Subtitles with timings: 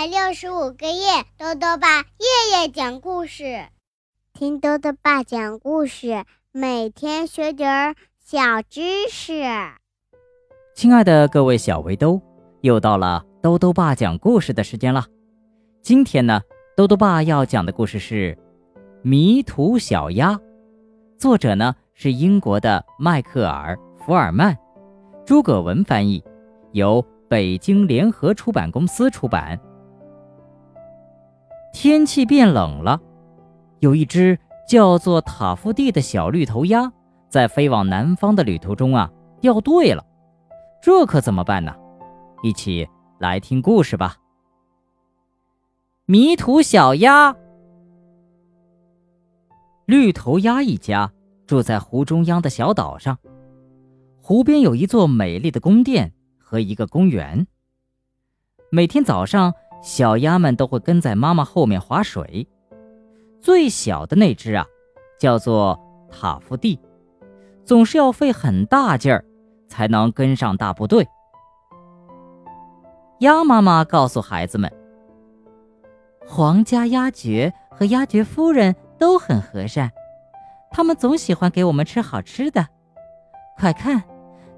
[0.00, 3.66] 百六十五个夜，豆豆爸夜夜讲故事，
[4.32, 9.42] 听豆豆爸讲故事，每天学点儿小知识。
[10.74, 12.18] 亲爱的各位小围兜，
[12.62, 15.04] 又到了豆豆爸讲故事的时间了。
[15.82, 16.40] 今天呢，
[16.74, 18.34] 豆豆爸要讲的故事是
[19.02, 20.32] 《迷途小鸭》，
[21.18, 24.56] 作者呢是英国的迈克尔·福尔曼，
[25.26, 26.24] 诸葛文翻译，
[26.72, 29.60] 由北京联合出版公司出版。
[31.72, 33.00] 天气变冷了，
[33.78, 34.38] 有一只
[34.68, 36.92] 叫做塔夫蒂的小绿头鸭，
[37.28, 40.04] 在飞往南方的旅途中啊掉队了，
[40.82, 41.74] 这可怎么办呢？
[42.42, 42.88] 一起
[43.18, 44.16] 来听故事吧。
[46.06, 47.34] 迷途小鸭，
[49.86, 51.12] 绿头鸭一家
[51.46, 53.16] 住在湖中央的小岛上，
[54.20, 57.46] 湖边有一座美丽的宫殿和一个公园。
[58.70, 59.54] 每天早上。
[59.82, 62.46] 小鸭们都会跟在妈妈后面划水，
[63.40, 64.66] 最小的那只啊，
[65.18, 65.78] 叫做
[66.10, 66.78] 塔夫蒂，
[67.64, 69.24] 总是要费很大劲儿
[69.68, 71.08] 才能跟上大部队。
[73.20, 74.70] 鸭妈妈告诉孩子们
[76.28, 79.90] ：“皇家鸭爵和鸭爵夫人都很和善，
[80.70, 82.66] 他们总喜欢给我们吃好吃的。
[83.58, 84.02] 快看，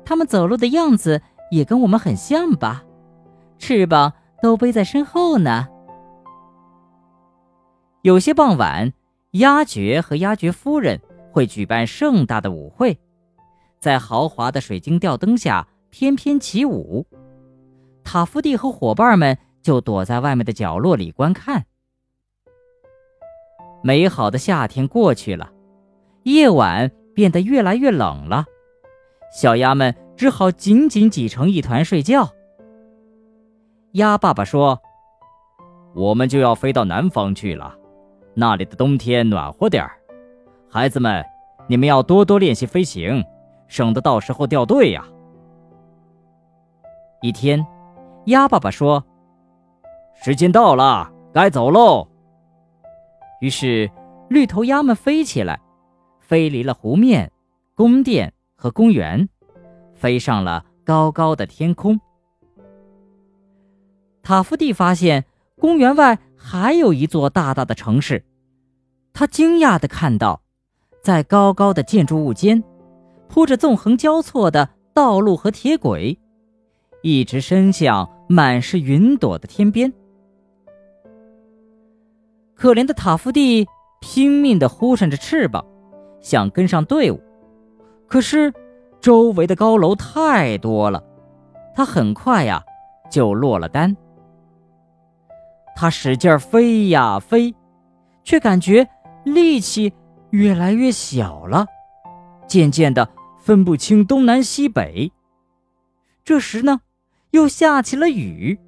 [0.04, 2.82] 他们走路的样子也跟我们很像吧？
[3.58, 4.12] 翅膀。”
[4.42, 5.68] 都背在身后呢。
[8.02, 8.92] 有些傍晚，
[9.30, 12.98] 鸭爵和鸭爵夫人会举办盛大的舞会，
[13.78, 17.06] 在豪华的水晶吊灯下翩翩起舞。
[18.02, 21.64] 塔夫蒂和伙伴们就躲在外面的角落里观看。
[23.84, 25.52] 美好的夏天过去了，
[26.24, 28.44] 夜晚变得越来越冷了，
[29.32, 32.28] 小鸭们只好紧紧挤成一团睡觉。
[33.92, 34.80] 鸭爸爸说
[35.94, 37.76] ：“我们就要飞到南方去了，
[38.34, 39.98] 那里的冬天暖和点儿。
[40.70, 41.22] 孩子们，
[41.66, 43.22] 你们要多多练习飞行，
[43.68, 45.04] 省得到时候掉队呀。”
[47.20, 47.66] 一天，
[48.26, 49.04] 鸭爸爸说
[50.24, 52.08] ：“时间到了，该走喽。”
[53.42, 53.90] 于是，
[54.30, 55.60] 绿头鸭们飞起来，
[56.18, 57.30] 飞离了湖面、
[57.74, 59.28] 宫殿和公园，
[59.92, 62.00] 飞上了高高的天空。
[64.22, 65.24] 塔夫蒂发现
[65.58, 68.24] 公园外还有一座大大的城市，
[69.12, 70.40] 他惊讶地看到，
[71.02, 72.62] 在高高的建筑物间，
[73.28, 76.18] 铺着纵横交错的道路和铁轨，
[77.02, 79.92] 一直伸向满是云朵的天边。
[82.54, 83.66] 可怜的塔夫蒂
[84.00, 85.64] 拼命地呼扇着翅膀，
[86.20, 87.20] 想跟上队伍，
[88.06, 88.52] 可是
[89.00, 91.02] 周围的高楼太多了，
[91.74, 92.62] 他很快呀
[93.10, 93.96] 就落了单。
[95.74, 97.54] 他使劲飞呀飞，
[98.24, 98.88] 却感觉
[99.24, 99.92] 力气
[100.30, 101.66] 越来越小了，
[102.46, 103.08] 渐渐的
[103.40, 105.10] 分不清东南西北。
[106.24, 106.80] 这时呢，
[107.30, 108.58] 又下起了雨，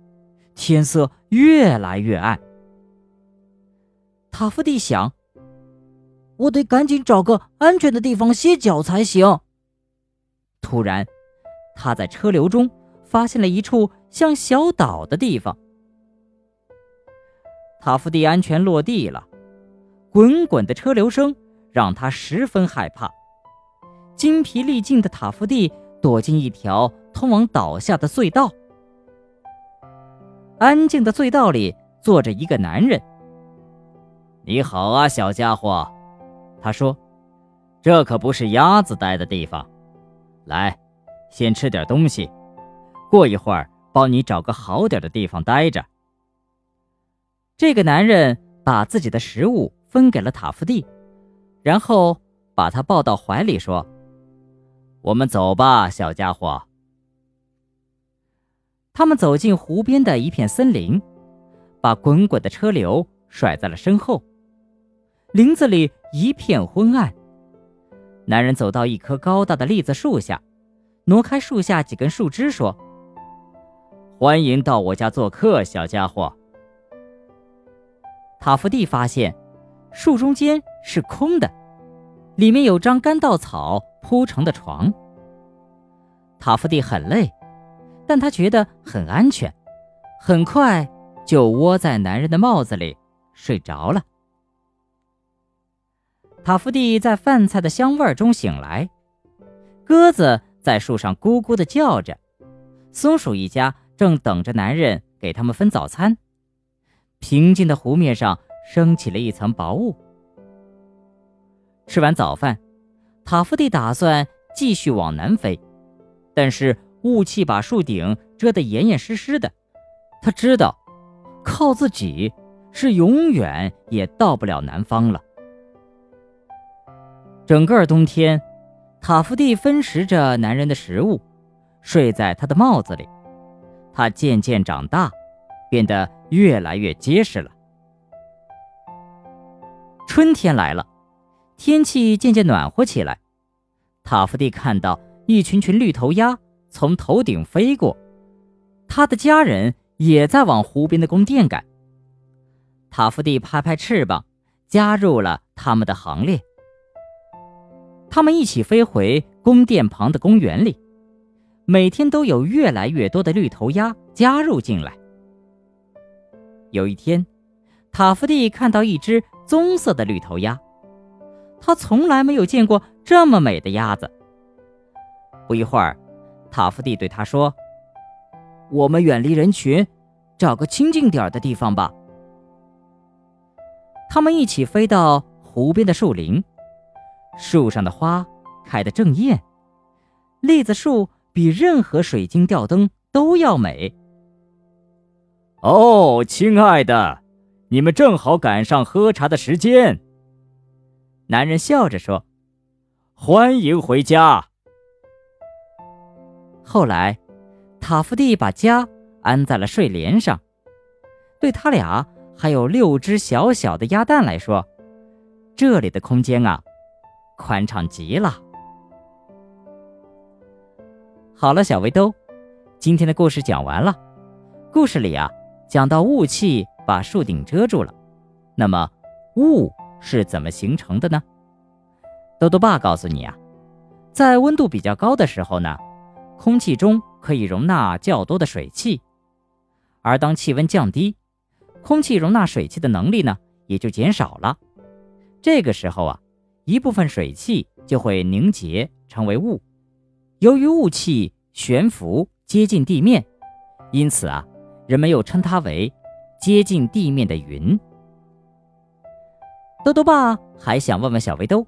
[0.54, 2.40] 天色越来越暗。
[4.32, 5.12] 塔夫蒂想
[6.36, 9.38] ：“我得赶紧找个安全的地方歇脚才行。”
[10.60, 11.06] 突然，
[11.76, 12.68] 他在车流中
[13.04, 15.56] 发现了一处像小岛的地方。
[17.84, 19.22] 塔夫蒂安全落地了，
[20.10, 21.36] 滚滚的车流声
[21.70, 23.12] 让他十分害怕。
[24.16, 28.50] 精疲力尽的塔夫蒂躲进一条通往岛下的隧道。
[30.58, 32.98] 安静的隧道里坐着一个男人。
[34.46, 35.86] “你好啊，小家伙。”
[36.62, 36.96] 他说
[37.84, 39.62] ，“这可不是鸭子待的地方。
[40.46, 40.74] 来，
[41.28, 42.30] 先吃点东西，
[43.10, 45.84] 过一会儿帮你找个好点的地方待着。”
[47.56, 50.84] 这个男人把自己的食物分给了塔夫蒂，
[51.62, 52.20] 然后
[52.52, 53.86] 把他抱到怀里说
[55.02, 56.60] ：“我们走吧，小家伙。”
[58.92, 61.00] 他们走进湖边的一片森林，
[61.80, 64.20] 把滚滚的车流甩在了身后。
[65.30, 67.14] 林子里一片昏暗。
[68.26, 70.42] 男人走到一棵高大的栗子树下，
[71.04, 72.76] 挪开树下几根树枝，说
[74.18, 76.36] ：“欢迎到我家做客，小家伙。”
[78.44, 79.34] 塔夫蒂发现，
[79.90, 81.50] 树中间是空的，
[82.36, 84.92] 里面有张干稻草铺成的床。
[86.38, 87.32] 塔夫蒂很累，
[88.06, 89.50] 但他觉得很安全，
[90.20, 90.86] 很快
[91.24, 92.94] 就窝在男人的帽子里
[93.32, 94.02] 睡着了。
[96.44, 98.90] 塔夫蒂在饭菜的香味中醒来，
[99.86, 102.18] 鸽子在树上咕咕地叫着，
[102.92, 106.18] 松鼠一家正等着男人给他们分早餐。
[107.26, 109.96] 平静的湖面上升起了一层薄雾。
[111.86, 112.58] 吃完早饭，
[113.24, 115.58] 塔夫蒂打算继续往南飞，
[116.34, 119.50] 但是雾气把树顶遮得严严实实的。
[120.20, 120.76] 他知道，
[121.42, 122.30] 靠自己
[122.72, 125.18] 是永远也到不了南方了。
[127.46, 128.38] 整个冬天，
[129.00, 131.22] 塔夫蒂分食着男人的食物，
[131.80, 133.08] 睡在他的帽子里。
[133.94, 135.10] 他渐渐长大。
[135.74, 137.50] 变得越来越结实了。
[140.06, 140.86] 春天来了，
[141.56, 143.18] 天气渐渐暖和起来。
[144.04, 146.38] 塔夫蒂看到一群群绿头鸭
[146.68, 147.96] 从头顶飞过，
[148.86, 151.64] 他的家人也在往湖边的宫殿赶。
[152.88, 154.24] 塔夫蒂拍拍翅膀，
[154.68, 156.40] 加入了他们的行列。
[158.08, 160.78] 他们一起飞回宫殿旁的公园里，
[161.64, 164.96] 每天都有越来越多的绿头鸭加入进来。
[166.74, 167.24] 有一天，
[167.92, 170.58] 塔夫蒂看到一只棕色的绿头鸭，
[171.60, 174.10] 他从来没有见过这么美的鸭子。
[175.46, 175.96] 不一会儿，
[176.50, 177.54] 塔夫蒂对他说
[178.72, 179.86] ：“我们远离人群，
[180.36, 181.92] 找个清静点的地方吧。”
[184.10, 186.42] 他们一起飞到湖边的树林，
[187.38, 188.26] 树上的花
[188.66, 189.40] 开得正艳，
[190.40, 193.94] 栗子树比任何水晶吊灯都要美。
[195.64, 197.20] 哦，亲爱的，
[197.68, 199.98] 你们正好赶上喝茶的时间。
[201.28, 202.26] 男人笑着说
[203.16, 204.44] ：“欢迎回家。”
[206.62, 207.18] 后来，
[207.80, 208.86] 塔夫蒂把家
[209.22, 210.38] 安在了睡莲上。
[211.40, 212.06] 对他俩
[212.36, 214.62] 还有六只小小的鸭蛋来说，
[215.56, 216.62] 这里的空间啊，
[217.38, 218.34] 宽敞极了。
[221.34, 222.12] 好了，小围兜，
[222.78, 223.98] 今天的故事讲完了。
[224.70, 225.26] 故事里啊。
[225.74, 227.92] 讲到雾气把树顶遮住了，
[228.54, 228.88] 那么
[229.34, 231.20] 雾是怎么形成的呢？
[232.38, 233.36] 豆豆爸告诉你啊，
[234.12, 235.76] 在温度比较高的时候呢，
[236.38, 239.02] 空气中可以容纳较多的水汽，
[240.00, 241.16] 而当气温降低，
[241.82, 243.36] 空气容纳水汽的能力呢
[243.66, 244.56] 也就减少了。
[245.42, 246.20] 这个时候啊，
[246.66, 249.60] 一部分水汽就会凝结成为雾。
[250.38, 253.26] 由于雾气悬浮接近地面，
[253.90, 254.46] 因此啊。
[254.86, 255.92] 人们又称它为
[256.40, 257.78] 接近地面的云。
[259.84, 261.66] 豆豆爸还想问问小围兜，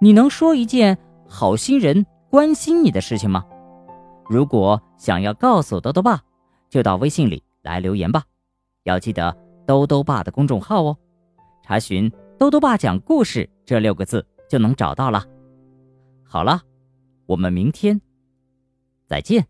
[0.00, 0.96] 你能说一件
[1.28, 3.44] 好心人关心你的事情吗？
[4.28, 6.22] 如果想要告诉豆豆爸，
[6.68, 8.22] 就到微信里来留言吧。
[8.84, 9.36] 要记得
[9.66, 10.96] 豆豆爸的公众号哦，
[11.62, 15.24] 查询“豆豆爸讲故事”这六个字就能找到了。
[16.24, 16.60] 好了，
[17.26, 18.00] 我们明天
[19.06, 19.46] 再见。